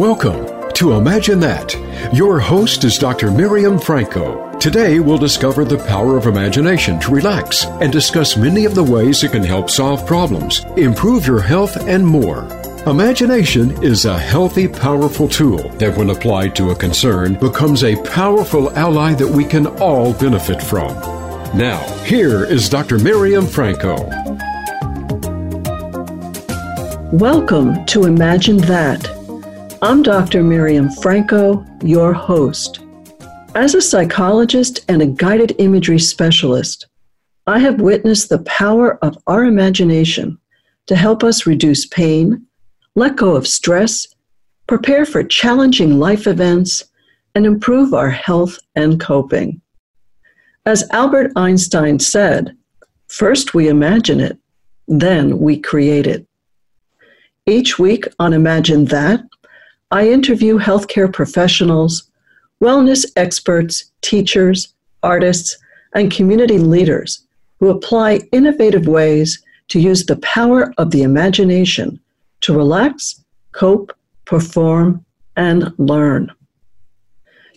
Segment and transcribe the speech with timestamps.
[0.00, 1.74] Welcome to Imagine That.
[2.14, 3.30] Your host is Dr.
[3.30, 4.50] Miriam Franco.
[4.58, 9.22] Today, we'll discover the power of imagination to relax and discuss many of the ways
[9.22, 12.48] it can help solve problems, improve your health, and more.
[12.86, 18.70] Imagination is a healthy, powerful tool that, when applied to a concern, becomes a powerful
[18.78, 20.94] ally that we can all benefit from.
[21.54, 22.98] Now, here is Dr.
[22.98, 23.96] Miriam Franco.
[27.12, 29.19] Welcome to Imagine That.
[29.82, 30.42] I'm Dr.
[30.42, 32.80] Miriam Franco, your host.
[33.54, 36.86] As a psychologist and a guided imagery specialist,
[37.46, 40.38] I have witnessed the power of our imagination
[40.86, 42.46] to help us reduce pain,
[42.94, 44.06] let go of stress,
[44.66, 46.84] prepare for challenging life events,
[47.34, 49.62] and improve our health and coping.
[50.66, 52.54] As Albert Einstein said,
[53.08, 54.36] first we imagine it,
[54.88, 56.26] then we create it.
[57.46, 59.22] Each week on Imagine That,
[59.92, 62.08] I interview healthcare professionals,
[62.62, 65.58] wellness experts, teachers, artists,
[65.94, 67.26] and community leaders
[67.58, 71.98] who apply innovative ways to use the power of the imagination
[72.42, 73.92] to relax, cope,
[74.26, 75.04] perform,
[75.36, 76.30] and learn.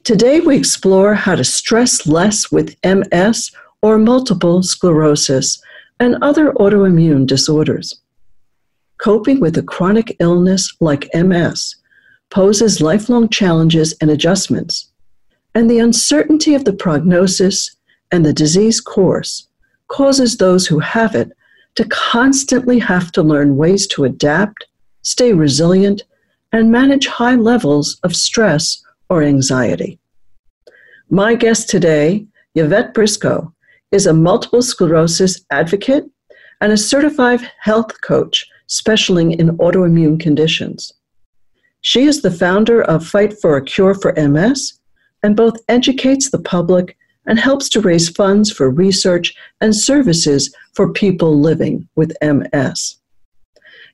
[0.04, 3.52] Today, we explore how to stress less with MS
[3.84, 5.62] or multiple sclerosis
[6.00, 8.02] and other autoimmune disorders.
[8.98, 11.76] Coping with a chronic illness like MS
[12.34, 14.90] poses lifelong challenges and adjustments,
[15.54, 17.76] and the uncertainty of the prognosis
[18.12, 19.48] and the disease course
[19.88, 21.32] causes those who have it
[21.76, 24.66] to constantly have to learn ways to adapt,
[25.04, 26.02] stay resilient,
[26.52, 30.00] and manage high levels of stress or anxiety.
[31.10, 33.54] My guest today, Yvette Briscoe,
[33.92, 36.06] is a multiple sclerosis advocate
[36.62, 40.94] and a certified health coach specializing in autoimmune conditions.
[41.86, 44.80] She is the founder of Fight for a Cure for MS
[45.22, 50.94] and both educates the public and helps to raise funds for research and services for
[50.94, 53.00] people living with MS.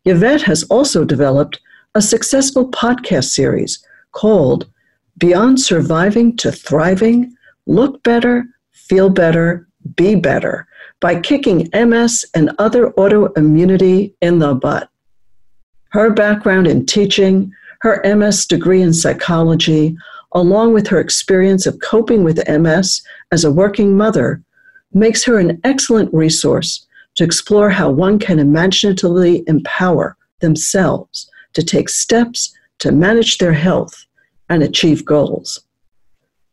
[0.05, 1.59] Yvette has also developed
[1.95, 4.69] a successful podcast series called
[5.17, 7.35] Beyond Surviving to Thriving
[7.66, 10.67] Look Better, Feel Better, Be Better
[11.00, 14.89] by kicking MS and other autoimmunity in the butt.
[15.89, 17.51] Her background in teaching,
[17.81, 19.95] her MS degree in psychology,
[20.34, 23.01] along with her experience of coping with MS
[23.31, 24.41] as a working mother,
[24.94, 26.85] makes her an excellent resource
[27.16, 34.06] to explore how one can imaginatively empower themselves to take steps to manage their health
[34.50, 35.62] and achieve goals.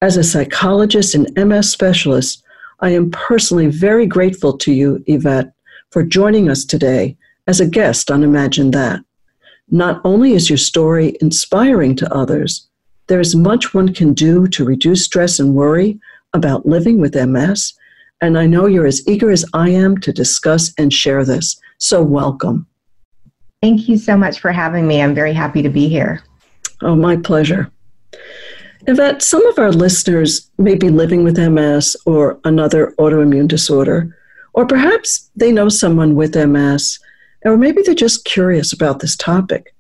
[0.03, 2.43] As a psychologist and MS specialist,
[2.81, 5.53] I am personally very grateful to you, Yvette,
[5.91, 7.17] for joining us today
[7.47, 9.06] as a guest on Imagine That.
[9.71, 12.69] Not only is your story inspiring to others,
[13.09, 15.99] there is much one can do to reduce stress and worry
[16.33, 17.73] about living with MS,
[18.21, 21.61] and I know you're as eager as I am to discuss and share this.
[21.79, 22.67] So, welcome.
[23.61, 25.03] Thank you so much for having me.
[25.03, 26.23] I'm very happy to be here.
[26.83, 27.71] Oh, my pleasure.
[28.87, 34.17] Yvette, some of our listeners may be living with MS or another autoimmune disorder,
[34.55, 37.01] or perhaps they know someone with MS
[37.47, 39.75] or maybe they're just curious about this topic.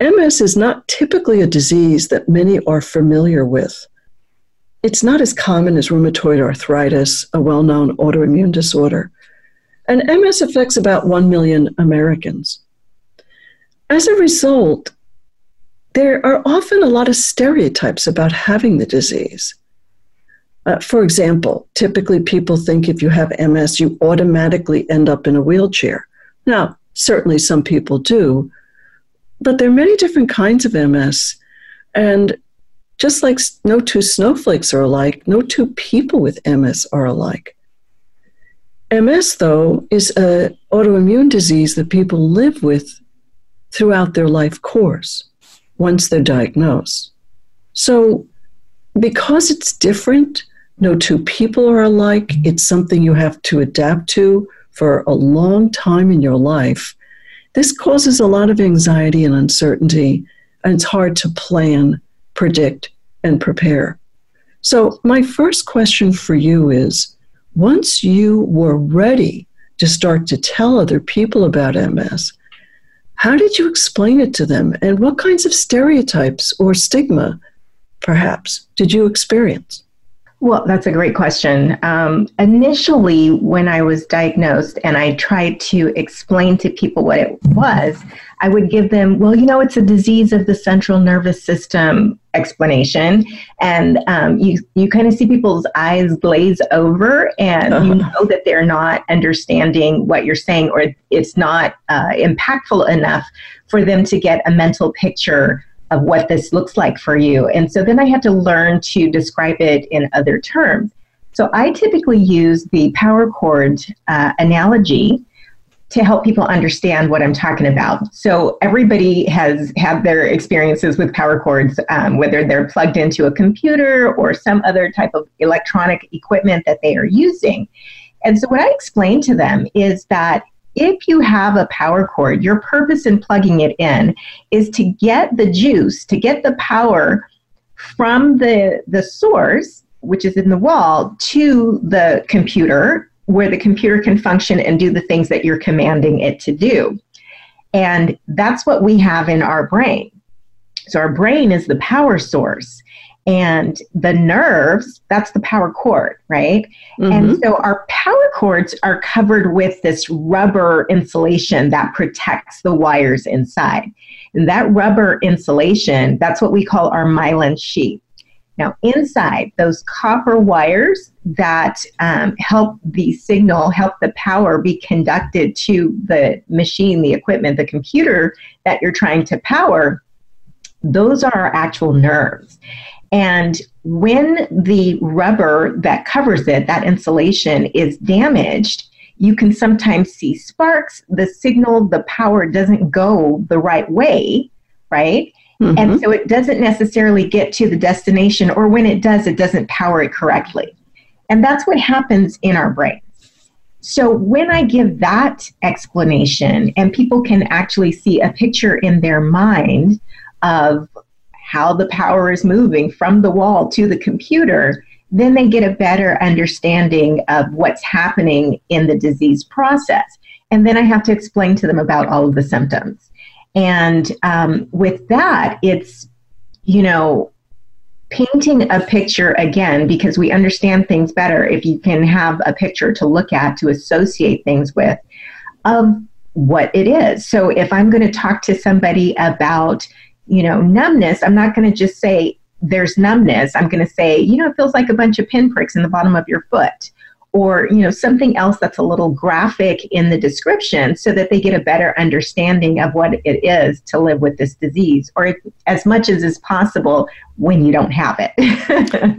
[0.00, 3.86] MS is not typically a disease that many are familiar with.
[4.82, 9.10] It's not as common as rheumatoid arthritis, a well known autoimmune disorder,
[9.88, 12.60] and MS affects about 1 million Americans.
[13.90, 14.92] As a result,
[15.94, 19.54] there are often a lot of stereotypes about having the disease.
[20.64, 25.34] Uh, for example, typically people think if you have MS, you automatically end up in
[25.34, 26.06] a wheelchair.
[26.50, 28.50] Now, certainly some people do,
[29.40, 31.36] but there are many different kinds of MS.
[31.94, 32.36] And
[32.98, 37.56] just like no two snowflakes are alike, no two people with MS are alike.
[38.90, 43.00] MS, though, is an autoimmune disease that people live with
[43.70, 45.24] throughout their life course
[45.78, 47.12] once they're diagnosed.
[47.74, 48.26] So,
[48.98, 50.42] because it's different,
[50.80, 55.70] no two people are alike, it's something you have to adapt to for a long
[55.70, 56.94] time in your life,
[57.54, 60.24] this causes a lot of anxiety and uncertainty,
[60.62, 62.00] and it's hard to plan,
[62.34, 62.90] predict,
[63.24, 63.98] and prepare.
[64.62, 67.16] So, my first question for you is
[67.54, 69.46] once you were ready
[69.78, 72.32] to start to tell other people about MS,
[73.14, 74.74] how did you explain it to them?
[74.80, 77.40] And what kinds of stereotypes or stigma,
[78.00, 79.82] perhaps, did you experience?
[80.42, 81.78] Well, that's a great question.
[81.82, 87.38] Um, initially, when I was diagnosed and I tried to explain to people what it
[87.48, 88.02] was,
[88.40, 92.18] I would give them, well, you know, it's a disease of the central nervous system
[92.32, 93.26] explanation.
[93.60, 97.84] And um, you, you kind of see people's eyes glaze over, and uh-huh.
[97.84, 103.26] you know that they're not understanding what you're saying, or it's not uh, impactful enough
[103.66, 107.48] for them to get a mental picture of what this looks like for you.
[107.48, 110.92] And so then I had to learn to describe it in other terms.
[111.32, 115.24] So I typically use the power cord uh, analogy
[115.90, 118.14] to help people understand what I'm talking about.
[118.14, 123.32] So everybody has had their experiences with power cords, um, whether they're plugged into a
[123.32, 127.66] computer or some other type of electronic equipment that they are using.
[128.24, 130.44] And so what I explain to them is that
[130.74, 134.14] if you have a power cord, your purpose in plugging it in
[134.50, 137.28] is to get the juice, to get the power
[137.74, 144.00] from the, the source, which is in the wall, to the computer, where the computer
[144.00, 146.98] can function and do the things that you're commanding it to do.
[147.72, 150.10] And that's what we have in our brain.
[150.88, 152.82] So, our brain is the power source
[153.26, 156.66] and the nerves that's the power cord right?
[156.98, 157.12] Mm-hmm.
[157.12, 163.26] and so our power cords are covered with this rubber insulation that protects the wires
[163.26, 163.90] inside.
[164.34, 168.00] And that rubber insulation that's what we call our myelin sheath.
[168.56, 175.54] Now inside those copper wires that um, help the signal help the power be conducted
[175.54, 178.34] to the machine the equipment the computer
[178.64, 180.02] that you're trying to power
[180.82, 182.58] those are our actual nerves
[183.12, 188.84] and when the rubber that covers it, that insulation, is damaged,
[189.16, 191.02] you can sometimes see sparks.
[191.08, 194.50] The signal, the power doesn't go the right way,
[194.90, 195.32] right?
[195.60, 195.78] Mm-hmm.
[195.78, 199.68] And so it doesn't necessarily get to the destination, or when it does, it doesn't
[199.68, 200.74] power it correctly.
[201.28, 203.00] And that's what happens in our brain.
[203.80, 209.20] So when I give that explanation, and people can actually see a picture in their
[209.20, 210.00] mind
[210.42, 210.88] of
[211.50, 215.74] how the power is moving from the wall to the computer, then they get a
[215.74, 220.18] better understanding of what's happening in the disease process.
[220.52, 223.10] And then I have to explain to them about all of the symptoms.
[223.56, 226.08] And um, with that, it's,
[226.62, 227.32] you know,
[228.10, 232.92] painting a picture again because we understand things better if you can have a picture
[232.92, 234.98] to look at to associate things with
[235.64, 235.96] of
[236.34, 237.26] what it is.
[237.26, 239.86] So if I'm going to talk to somebody about
[240.30, 243.56] you know, numbness, I'm not going to just say there's numbness.
[243.56, 245.88] I'm going to say, you know, it feels like a bunch of pinpricks in the
[245.88, 246.90] bottom of your foot
[247.32, 251.40] or you know something else that's a little graphic in the description so that they
[251.40, 255.36] get a better understanding of what it is to live with this disease or
[255.66, 258.32] as much as is possible when you don't have it.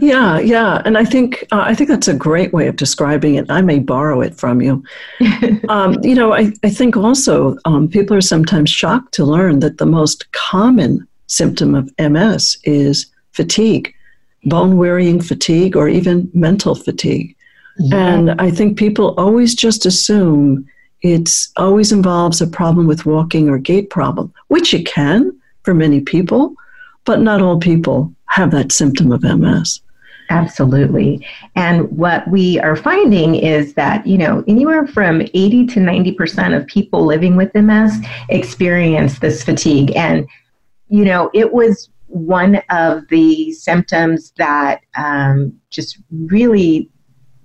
[0.02, 0.82] Yeah yeah.
[0.84, 3.50] And i think uh, i think that's a great way of describing it.
[3.50, 4.82] I may borrow it from you.
[5.68, 9.78] Um, you know I, I think also um, people are sometimes shocked to learn that
[9.78, 13.94] the most common symptom of ms is fatigue
[14.44, 17.36] bone wearying fatigue or even mental fatigue
[17.82, 18.14] yeah.
[18.14, 20.66] And I think people always just assume
[21.02, 26.00] it's always involves a problem with walking or gait problem, which it can for many
[26.00, 26.54] people,
[27.04, 29.80] but not all people have that symptom of MS.
[30.30, 31.26] Absolutely.
[31.56, 36.66] And what we are finding is that, you know, anywhere from 80 to 90% of
[36.66, 37.98] people living with MS
[38.30, 39.92] experience this fatigue.
[39.94, 40.26] And,
[40.88, 46.88] you know, it was one of the symptoms that um, just really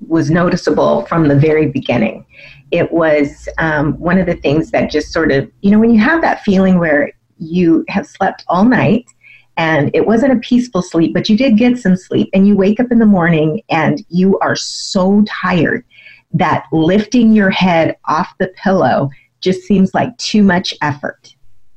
[0.05, 2.25] was noticeable from the very beginning.
[2.71, 5.99] It was um, one of the things that just sort of, you know, when you
[5.99, 9.05] have that feeling where you have slept all night
[9.57, 12.79] and it wasn't a peaceful sleep, but you did get some sleep, and you wake
[12.79, 15.83] up in the morning and you are so tired
[16.31, 19.09] that lifting your head off the pillow
[19.41, 21.33] just seems like too much effort.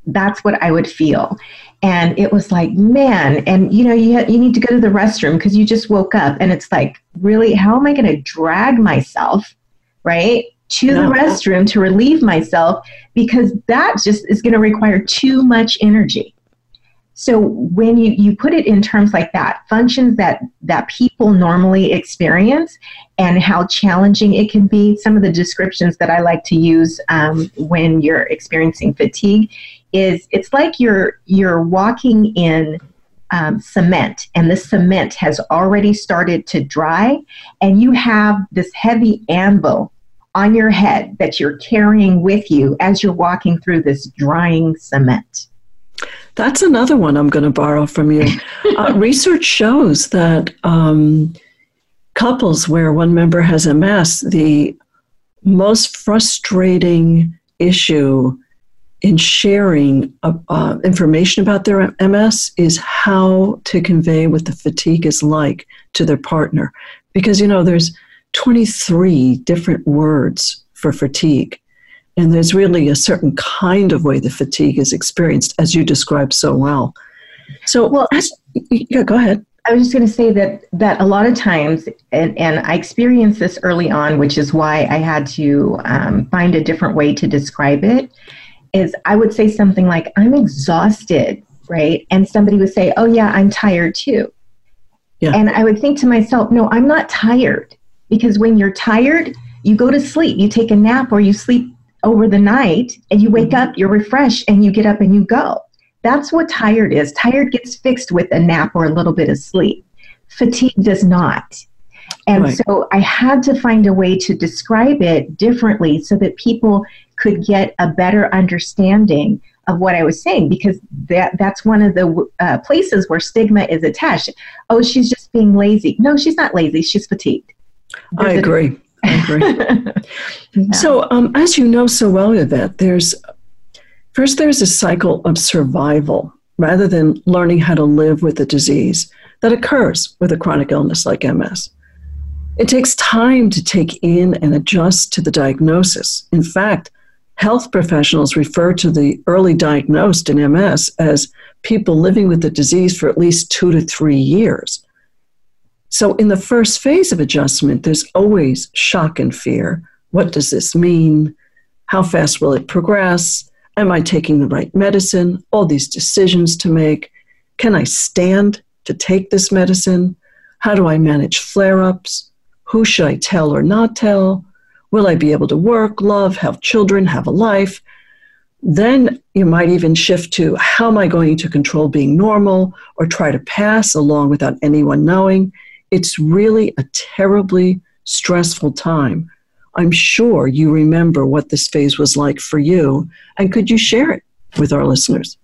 [0.07, 1.39] That's what I would feel
[1.83, 4.89] and it was like man and you know you, you need to go to the
[4.89, 8.21] restroom because you just woke up and it's like really how am i going to
[8.23, 9.55] drag myself
[10.03, 12.87] right to the restroom to relieve myself?
[13.13, 16.35] Because that just is going to require too much energy.
[17.15, 21.93] So when you, you put it in terms like that functions that that people normally
[21.93, 22.79] experience
[23.19, 26.99] and how challenging it can be some of the descriptions that i like to use
[27.11, 29.51] um, when you're experiencing fatigue
[29.93, 32.79] is it's like you're you're walking in
[33.33, 37.19] um, cement and the cement has already started to dry
[37.61, 39.93] and you have this heavy anvil
[40.35, 45.49] on your head that you're carrying with you as you're walking through this drying cement.
[46.37, 48.27] That's another one i'm going to borrow from you.
[48.77, 51.35] Uh, research shows that um,
[52.15, 54.75] couples where one member has MS, the
[55.43, 58.39] most frustrating issue
[59.03, 65.07] in sharing uh, uh, information about their MS is how to convey what the fatigue
[65.07, 66.73] is like to their partner.
[67.13, 67.97] Because, you know, there's
[68.33, 71.59] 23 different words for fatigue.
[72.17, 76.35] And there's really a certain kind of way the fatigue is experienced, as you described
[76.35, 76.95] so well.
[77.67, 78.31] So, well, as,
[78.71, 79.45] yeah, go ahead.
[79.67, 82.75] I was just going to say that that a lot of times, and, and I
[82.75, 87.15] experienced this early on, which is why I had to um, find a different way
[87.15, 88.10] to describe it.
[88.73, 92.07] Is I would say something like, "I'm exhausted," right?
[92.11, 94.33] And somebody would say, "Oh yeah, I'm tired too."
[95.21, 95.35] Yeah.
[95.35, 97.77] And I would think to myself, "No, I'm not tired,"
[98.09, 101.75] because when you're tired, you go to sleep, you take a nap, or you sleep
[102.03, 103.71] over the night, and you wake mm-hmm.
[103.71, 105.59] up, you're refreshed, and you get up and you go.
[106.03, 107.13] That's what tired is.
[107.13, 109.85] Tired gets fixed with a nap or a little bit of sleep.
[110.29, 111.63] Fatigue does not.
[112.27, 112.61] And right.
[112.67, 116.85] so I had to find a way to describe it differently so that people
[117.21, 121.95] could get a better understanding of what I was saying because that that's one of
[121.95, 124.31] the uh, places where stigma is attached.
[124.71, 125.97] Oh, she's just being lazy.
[125.99, 126.83] No, she's not lazy.
[126.83, 127.53] She's fatigued.
[128.13, 128.67] There's I agree.
[128.67, 129.95] A- I agree.
[130.55, 130.73] yeah.
[130.73, 133.15] So, um, as you know so well, Yvette, there's
[134.13, 139.11] First, there's a cycle of survival rather than learning how to live with the disease
[139.41, 141.71] that occurs with a chronic illness like MS.
[142.59, 146.29] It takes time to take in and adjust to the diagnosis.
[146.33, 146.91] In fact,
[147.41, 151.33] health professionals refer to the early diagnosed in MS as
[151.63, 154.85] people living with the disease for at least two to three years.
[155.89, 159.83] So, in the first phase of adjustment, there's always shock and fear.
[160.11, 161.35] What does this mean?
[161.87, 163.51] How fast will it progress?
[163.79, 165.43] Am I taking the right medicine?
[165.51, 167.11] All these decisions to make.
[167.57, 170.15] Can I stand to take this medicine?
[170.59, 172.31] How do I manage flare ups?
[172.65, 174.45] Who should I tell or not tell?
[174.91, 177.83] Will I be able to work, love, have children, have a life?
[178.63, 183.07] Then you might even shift to how am I going to control being normal or
[183.07, 185.53] try to pass along without anyone knowing?
[185.91, 189.31] It's really a terribly stressful time
[189.77, 193.09] I'm sure you remember what this phase was like for you.
[193.39, 194.23] And could you share it
[194.59, 195.39] with our listeners?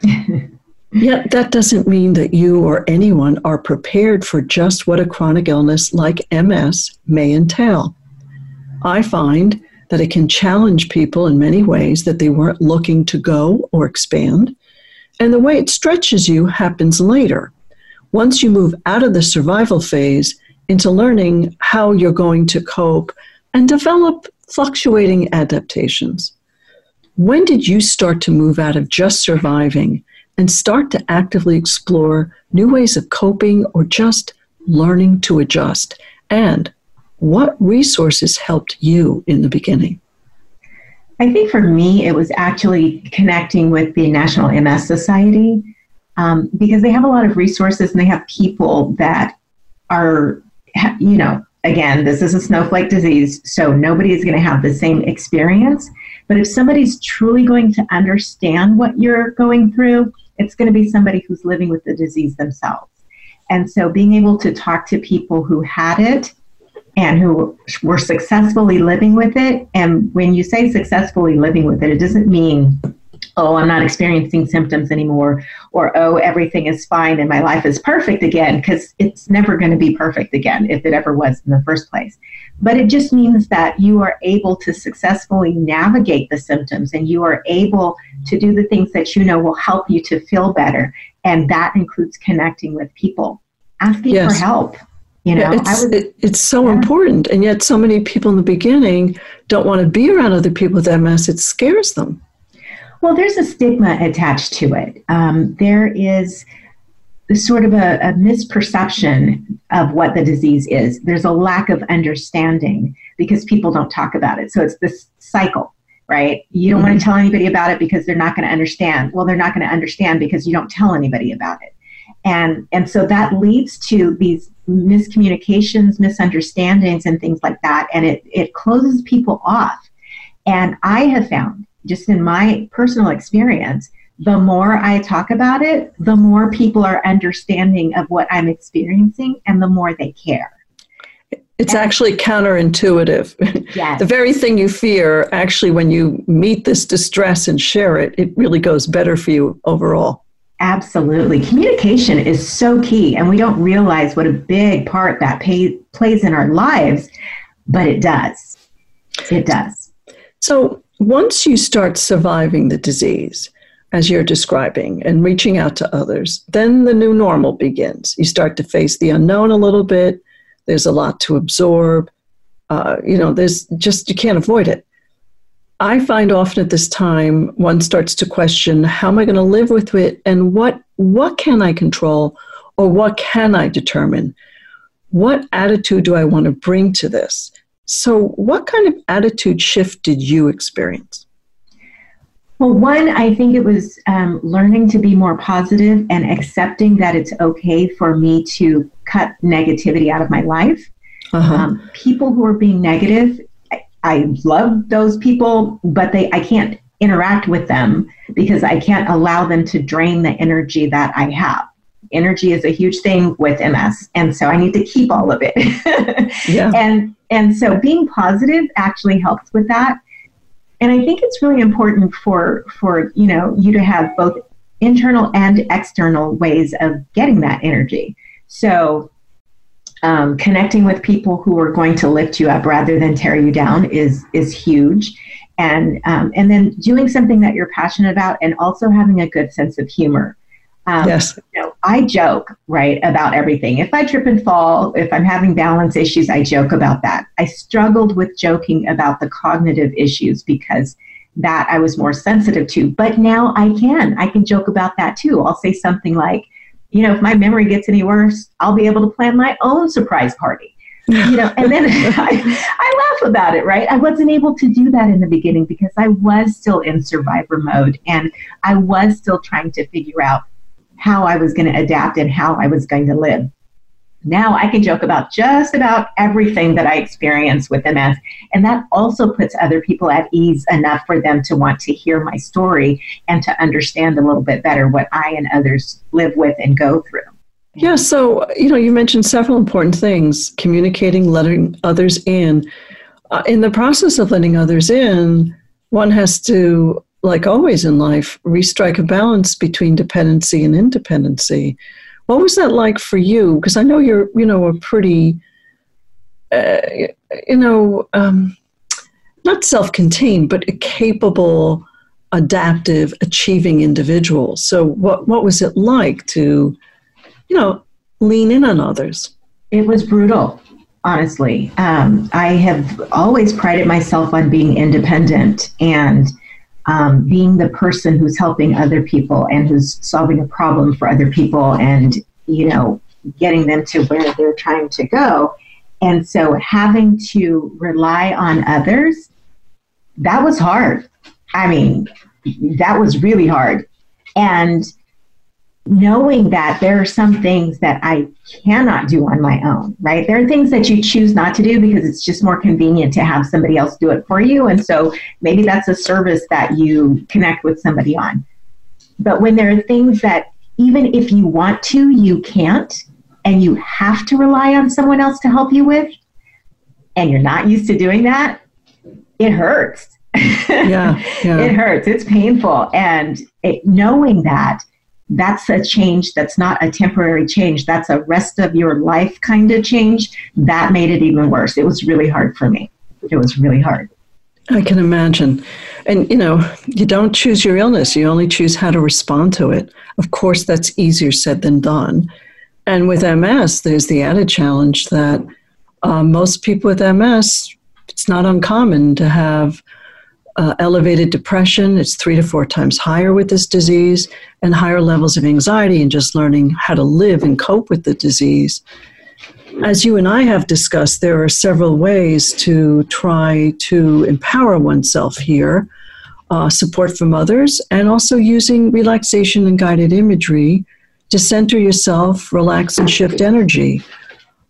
[0.93, 5.49] Yet that doesn't mean that you or anyone are prepared for just what a chronic
[5.49, 7.93] illness like MS may entail.
[8.83, 13.17] I find that it can challenge people in many ways that they weren't looking to
[13.17, 14.55] go or expand.
[15.19, 17.51] And the way it stretches you happens later.
[18.11, 20.39] Once you move out of the survival phase
[20.69, 23.11] into learning how you're going to cope
[23.57, 26.31] and develop fluctuating adaptations.
[27.15, 30.03] When did you start to move out of just surviving
[30.37, 34.35] and start to actively explore new ways of coping or just
[34.67, 35.99] learning to adjust?
[36.29, 36.71] And
[37.17, 39.99] what resources helped you in the beginning?
[41.19, 45.63] I think for me, it was actually connecting with the National MS Society
[46.15, 49.39] um, because they have a lot of resources and they have people that
[49.89, 50.43] are,
[50.99, 54.73] you know, again, this is a snowflake disease, so nobody is going to have the
[54.73, 55.89] same experience.
[56.27, 60.89] But if somebody's truly going to understand what you're going through, it's going to be
[60.89, 62.91] somebody who's living with the disease themselves.
[63.49, 66.33] And so being able to talk to people who had it
[66.97, 69.67] and who were successfully living with it.
[69.73, 72.79] And when you say successfully living with it, it doesn't mean,
[73.37, 77.79] oh, I'm not experiencing symptoms anymore, or oh, everything is fine and my life is
[77.79, 81.51] perfect again, because it's never going to be perfect again if it ever was in
[81.51, 82.17] the first place.
[82.61, 87.23] But it just means that you are able to successfully navigate the symptoms and you
[87.23, 87.95] are able
[88.25, 90.93] to do the things that you know will help you to feel better.
[91.23, 93.41] And that includes connecting with people,
[93.79, 94.33] asking yes.
[94.33, 94.75] for help
[95.27, 96.71] you know, yeah, it's, it, it's so yeah.
[96.71, 97.27] important.
[97.27, 99.19] And yet, so many people in the beginning
[99.49, 101.27] don't want to be around other people with MS.
[101.27, 102.21] It scares them.
[103.01, 105.03] Well, there's a stigma attached to it.
[105.09, 106.45] Um, there is
[107.35, 111.01] sort of a, a, misperception of what the disease is.
[111.01, 114.51] There's a lack of understanding because people don't talk about it.
[114.51, 115.73] So it's this cycle,
[116.07, 116.45] right?
[116.51, 116.89] You don't mm-hmm.
[116.89, 119.11] want to tell anybody about it because they're not going to understand.
[119.11, 121.75] Well, they're not going to understand because you don't tell anybody about it.
[122.23, 127.87] And, and so that leads to these miscommunications, misunderstandings, and things like that.
[127.93, 129.77] And it, it closes people off.
[130.45, 135.93] And I have found, just in my personal experience, the more I talk about it,
[135.99, 140.51] the more people are understanding of what I'm experiencing and the more they care.
[141.59, 143.75] It's and, actually counterintuitive.
[143.75, 143.99] Yes.
[143.99, 148.35] the very thing you fear, actually, when you meet this distress and share it, it
[148.37, 150.23] really goes better for you overall.
[150.59, 151.39] Absolutely.
[151.41, 156.23] Communication is so key, and we don't realize what a big part that pay, plays
[156.23, 157.09] in our lives,
[157.67, 158.57] but it does.
[159.29, 159.93] It does.
[160.39, 163.49] So, once you start surviving the disease,
[163.93, 168.15] as you're describing, and reaching out to others, then the new normal begins.
[168.17, 170.21] You start to face the unknown a little bit.
[170.65, 172.09] There's a lot to absorb.
[172.69, 174.85] Uh, you know, there's just, you can't avoid it.
[175.79, 179.43] I find often at this time one starts to question how am I going to
[179.43, 182.35] live with it and what what can I control
[182.77, 184.35] or what can I determine?
[185.09, 187.51] What attitude do I want to bring to this?
[187.87, 191.25] So, what kind of attitude shift did you experience?
[192.59, 197.15] Well, one, I think it was um, learning to be more positive and accepting that
[197.15, 200.89] it's okay for me to cut negativity out of my life.
[201.33, 201.53] Uh-huh.
[201.53, 203.39] Um, people who are being negative
[204.07, 209.45] I love those people, but they I can't interact with them because I can't allow
[209.45, 211.67] them to drain the energy that I have.
[212.13, 215.41] Energy is a huge thing with MS, and so I need to keep all of
[215.41, 215.53] it.
[216.47, 216.71] yeah.
[216.73, 219.99] And and so being positive actually helps with that.
[220.79, 224.37] And I think it's really important for for you know you to have both
[224.81, 228.15] internal and external ways of getting that energy.
[228.47, 229.09] So
[230.03, 233.51] um, connecting with people who are going to lift you up rather than tear you
[233.51, 235.19] down is is huge
[235.57, 239.51] and um, and then doing something that you're passionate about and also having a good
[239.51, 240.37] sense of humor
[240.87, 241.37] um, yes.
[241.53, 243.77] you know, i joke right about everything.
[243.77, 247.27] If i trip and fall if i'm having balance issues i joke about that.
[247.37, 250.95] I struggled with joking about the cognitive issues because
[251.35, 254.17] that i was more sensitive to but now i can.
[254.17, 255.43] I can joke about that too.
[255.43, 256.45] I'll say something like
[256.91, 259.89] you know, if my memory gets any worse, I'll be able to plan my own
[259.89, 260.73] surprise party.
[261.07, 261.85] You know, and then
[262.17, 263.87] I, I laugh about it, right?
[263.89, 267.57] I wasn't able to do that in the beginning because I was still in survivor
[267.57, 268.31] mode and
[268.63, 270.43] I was still trying to figure out
[270.97, 273.49] how I was going to adapt and how I was going to live.
[274.23, 278.17] Now I can joke about just about everything that I experience with MS.
[278.53, 282.23] And that also puts other people at ease enough for them to want to hear
[282.23, 286.55] my story and to understand a little bit better what I and others live with
[286.59, 287.21] and go through.
[287.75, 292.69] Yeah, so, you know, you mentioned several important things communicating, letting others in.
[293.29, 295.55] Uh, in the process of letting others in,
[295.89, 301.77] one has to, like always in life, restrike a balance between dependency and independency.
[302.27, 303.55] What was that like for you?
[303.55, 305.39] Because I know you're, you know, a pretty,
[306.51, 306.81] uh,
[307.47, 308.55] you know, um,
[309.45, 311.85] not self-contained, but a capable,
[312.33, 314.57] adaptive, achieving individual.
[314.57, 316.77] So, what what was it like to,
[317.47, 317.81] you know,
[318.19, 319.33] lean in on others?
[319.71, 320.61] It was brutal,
[321.03, 321.71] honestly.
[321.77, 326.27] Um, I have always prided myself on being independent and
[326.87, 331.29] um, being the person who's helping other people and who's solving a problem for other
[331.29, 332.99] people and, you know,
[333.37, 335.53] getting them to where they're trying to go.
[336.01, 339.29] And so having to rely on others,
[340.17, 341.09] that was hard.
[341.53, 342.07] I mean,
[342.77, 343.87] that was really hard.
[344.35, 344.85] And
[345.89, 348.27] knowing that there are some things that I
[348.63, 350.25] cannot do on my own, right?
[350.27, 353.23] There are things that you choose not to do because it's just more convenient to
[353.23, 354.67] have somebody else do it for you.
[354.67, 358.45] And so maybe that's a service that you connect with somebody on.
[359.19, 362.93] But when there are things that even if you want to, you can't,
[363.45, 366.13] and you have to rely on someone else to help you with,
[367.15, 368.61] and you're not used to doing that,
[369.39, 370.09] it hurts.
[370.69, 371.59] Yeah, yeah.
[371.59, 372.07] it hurts.
[372.07, 372.89] It's painful.
[372.93, 374.83] And it, knowing that,
[375.29, 377.85] that's a change that's not a temporary change.
[377.85, 380.29] That's a rest of your life kind of change.
[380.55, 381.77] That made it even worse.
[381.77, 382.89] It was really hard for me.
[383.29, 384.09] It was really hard.
[384.69, 385.63] I can imagine.
[386.05, 388.15] And you know you don't choose your illness.
[388.15, 389.93] You only choose how to respond to it.
[390.17, 392.31] Of course that's easier said than done.
[392.85, 395.45] And with ms there's the added challenge that
[396.03, 397.75] uh, most people with ms
[398.07, 399.83] it's not uncommon to have
[400.57, 401.97] uh, elevated depression.
[401.97, 404.27] It's three to four times higher with this disease,
[404.61, 408.13] and higher levels of anxiety and just learning how to live and cope with the
[408.13, 408.81] disease.
[409.83, 415.37] As you and I have discussed, there are several ways to try to empower oneself
[415.37, 415.87] here
[416.49, 420.85] uh, support from others, and also using relaxation and guided imagery
[421.29, 424.01] to center yourself, relax, and shift energy.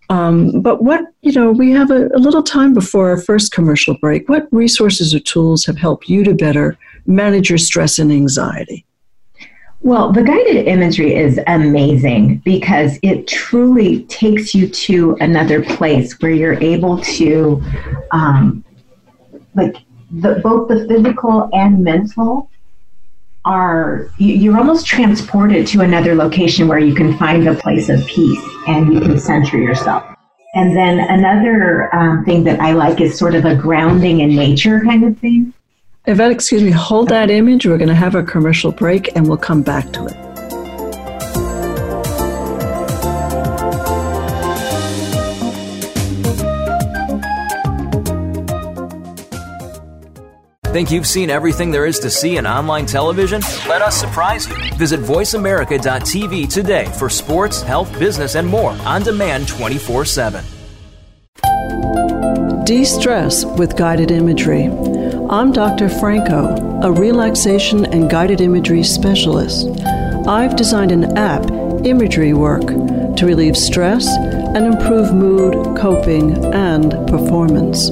[0.09, 3.97] Um, but what, you know, we have a, a, little time before our first commercial
[3.97, 4.29] break.
[4.29, 8.85] What resources or tools have helped you to better manage your stress and anxiety?
[9.81, 16.31] Well, the guided imagery is amazing because it truly takes you to another place where
[16.31, 17.61] you're able to,
[18.11, 18.63] um,
[19.55, 19.75] like,
[20.09, 22.49] the, both the physical and mental
[23.47, 28.43] are you're almost transported to another location where you can find a place of peace
[28.67, 30.03] and you can center yourself.
[30.53, 34.81] And then another um, thing that I like is sort of a grounding in nature
[34.81, 35.53] kind of thing.
[36.05, 37.65] Yvette, excuse me, hold that image.
[37.65, 40.26] We're going to have a commercial break and we'll come back to it.
[50.77, 53.41] Think you've seen everything there is to see in online television?
[53.67, 54.55] Let us surprise you.
[54.75, 60.45] Visit VoiceAmerica.tv today for sports, health, business, and more on demand 24 7.
[62.63, 64.65] De stress with guided imagery.
[65.31, 65.89] I'm Dr.
[65.89, 69.67] Franco, a relaxation and guided imagery specialist.
[70.27, 71.49] I've designed an app,
[71.87, 72.67] Imagery Work,
[73.17, 77.89] to relieve stress and improve mood, coping, and performance.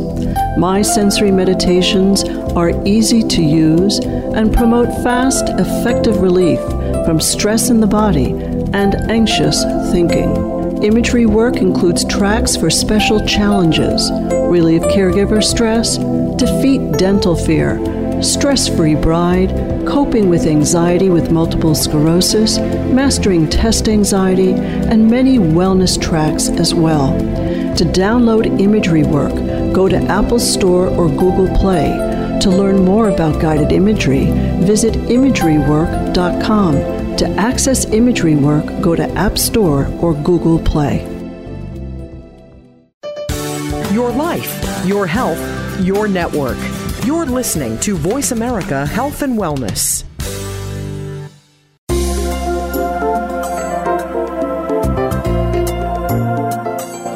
[0.58, 2.24] My sensory meditations
[2.56, 6.60] are easy to use and promote fast, effective relief
[7.06, 8.32] from stress in the body
[8.74, 10.82] and anxious thinking.
[10.82, 14.10] Imagery work includes tracks for special challenges,
[14.50, 15.98] relieve caregiver stress,
[16.38, 17.78] defeat dental fear,
[18.24, 19.50] stress free bride,
[19.86, 27.12] coping with anxiety with multiple sclerosis, mastering test anxiety, and many wellness tracks as well.
[27.76, 29.34] To download imagery work,
[29.76, 31.90] go to Apple Store or Google Play.
[32.40, 34.28] To learn more about guided imagery,
[34.64, 37.18] visit imagerywork.com.
[37.18, 41.04] To access imagery work, go to App Store or Google Play.
[43.94, 45.42] Your life, your health,
[45.82, 46.58] your network.
[47.06, 50.06] You're listening to Voice America Health and Wellness.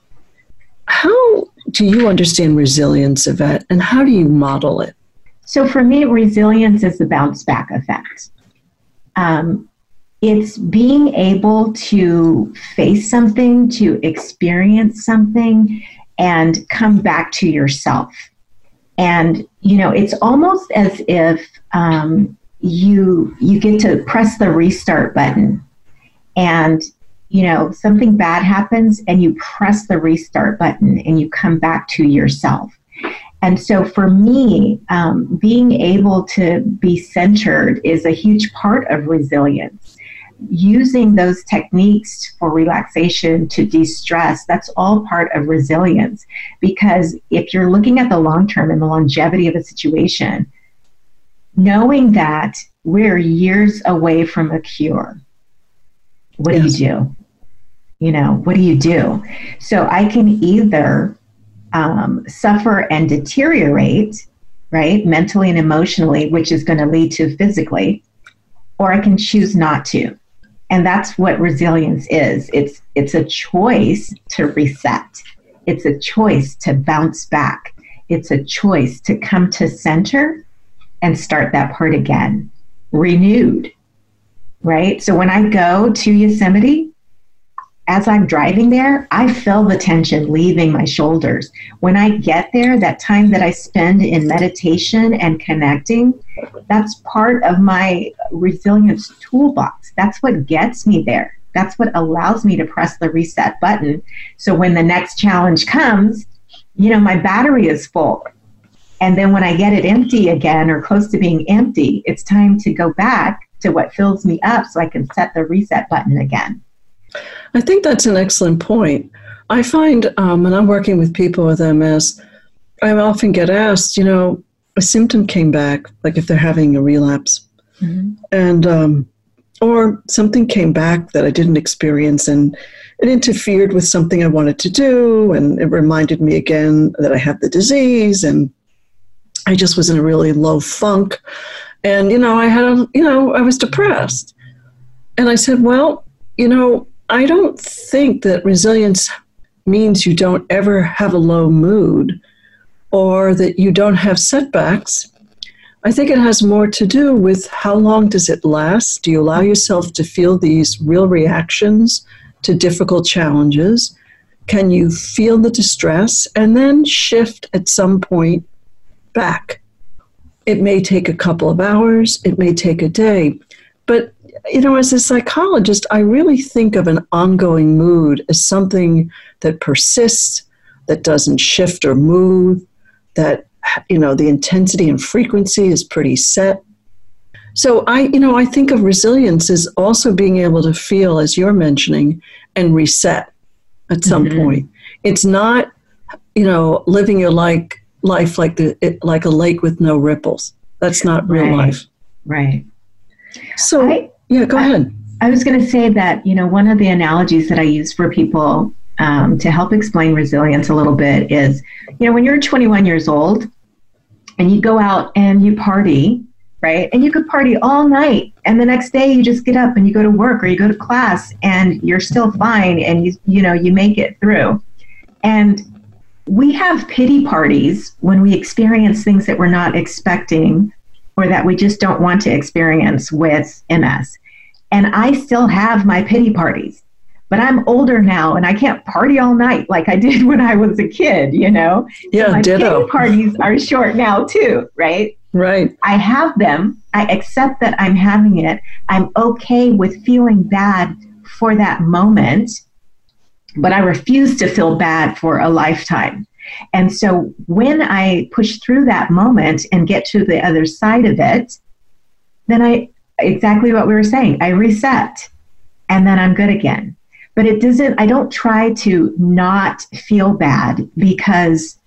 [0.86, 4.96] How do you understand resilience, Yvette, and how do you model it?
[5.52, 8.30] So for me, resilience is the bounce back effect.
[9.18, 9.68] Um,
[10.22, 15.84] it's being able to face something, to experience something,
[16.18, 18.16] and come back to yourself.
[18.98, 25.14] And you know, it's almost as if um, you you get to press the restart
[25.14, 25.62] button,
[26.38, 26.82] and
[27.28, 31.90] you know something bad happens, and you press the restart button, and you come back
[31.90, 32.72] to yourself.
[33.42, 39.08] And so for me, um, being able to be centered is a huge part of
[39.08, 39.98] resilience.
[40.50, 46.26] Using those techniques for relaxation to de stress, that's all part of resilience.
[46.60, 50.52] Because if you're looking at the long term and the longevity of a situation,
[51.56, 55.20] knowing that we're years away from a cure,
[56.38, 56.76] what yes.
[56.78, 57.16] do you do?
[58.00, 59.24] You know, what do you do?
[59.60, 61.16] So I can either
[61.74, 64.28] um, suffer and deteriorate,
[64.72, 68.04] right, mentally and emotionally, which is going to lead to physically,
[68.78, 70.18] or I can choose not to.
[70.70, 72.50] And that's what resilience is.
[72.54, 75.22] It's it's a choice to reset.
[75.66, 77.76] It's a choice to bounce back.
[78.10, 80.46] It's a choice to come to center
[81.02, 82.52] and start that part again,
[82.92, 83.72] renewed.
[84.64, 85.02] Right?
[85.02, 86.91] So when I go to Yosemite,
[87.92, 91.52] as I'm driving there, I feel the tension leaving my shoulders.
[91.82, 96.18] When I get there, that time that I spend in meditation and connecting,
[96.70, 99.92] that's part of my resilience toolbox.
[99.98, 101.38] That's what gets me there.
[101.54, 104.02] That's what allows me to press the reset button.
[104.38, 106.26] So when the next challenge comes,
[106.76, 108.24] you know, my battery is full.
[109.02, 112.58] And then when I get it empty again or close to being empty, it's time
[112.60, 116.20] to go back to what fills me up so I can set the reset button
[116.20, 116.64] again.
[117.54, 119.12] I think that's an excellent point.
[119.50, 122.22] I find um, when I'm working with people with MS,
[122.82, 124.44] I often get asked, you know,
[124.78, 127.48] a symptom came back, like if they're having a relapse,
[127.82, 128.14] mm-hmm.
[128.32, 129.10] and um,
[129.62, 132.58] or something came back that I didn't experience, and
[133.00, 137.18] it interfered with something I wanted to do, and it reminded me again that I
[137.18, 138.52] have the disease, and
[139.46, 141.20] I just was in a really low funk,
[141.84, 144.34] and you know, I had a, you know, I was depressed,
[145.18, 146.06] and I said, well,
[146.38, 149.10] you know, I don't think that resilience
[149.66, 152.22] means you don't ever have a low mood
[152.92, 155.12] or that you don't have setbacks.
[155.84, 159.04] I think it has more to do with how long does it last?
[159.04, 162.08] Do you allow yourself to feel these real reactions
[162.44, 163.94] to difficult challenges?
[164.48, 168.48] Can you feel the distress and then shift at some point
[169.12, 169.62] back?
[170.46, 173.38] It may take a couple of hours, it may take a day,
[173.86, 174.14] but
[174.50, 179.12] you know, as a psychologist, I really think of an ongoing mood as something
[179.42, 180.44] that persists,
[180.88, 182.66] that doesn't shift or move,
[183.16, 183.48] that
[183.90, 186.64] you know the intensity and frequency is pretty set.
[187.54, 191.38] So i you know i think of resilience as also being able to feel as
[191.38, 192.22] you're mentioning
[192.56, 193.32] and reset
[193.90, 194.40] at some mm-hmm.
[194.40, 194.70] point.
[195.04, 195.72] It's not
[196.36, 200.54] you know living your like life like the it, like a lake with no ripples.
[200.80, 201.58] That's not real right.
[201.58, 201.86] life.
[202.26, 202.66] Right.
[203.58, 204.96] So I, yeah go I, ahead.
[205.22, 207.94] I was going to say that you know one of the analogies that i use
[207.94, 211.62] for people um, to help explain resilience a little bit is
[212.00, 213.48] you know when you're 21 years old
[214.40, 216.24] and you go out and you party
[216.62, 219.76] right and you could party all night and the next day you just get up
[219.76, 223.06] and you go to work or you go to class and you're still fine and
[223.06, 224.62] you you know you make it through.
[225.24, 225.62] And
[226.28, 230.72] we have pity parties when we experience things that we're not expecting
[231.18, 234.18] or that we just don't want to experience with us.
[234.72, 236.84] and i still have my pity parties
[237.32, 240.56] but I'm older now and I can't party all night like I did when I
[240.56, 241.88] was a kid, you know?
[242.12, 242.88] Yeah, so my ditto.
[242.90, 245.18] parties are short now too, right?
[245.34, 245.78] Right.
[245.82, 246.84] I have them.
[246.94, 248.60] I accept that I'm having it.
[248.90, 250.94] I'm okay with feeling bad
[251.40, 252.52] for that moment,
[253.56, 256.28] but I refuse to feel bad for a lifetime.
[256.74, 261.20] And so when I push through that moment and get to the other side of
[261.20, 261.58] it,
[262.48, 262.90] then I,
[263.20, 265.30] exactly what we were saying, I reset
[265.90, 266.96] and then I'm good again.
[267.36, 271.78] But it doesn't i don't try to not feel bad because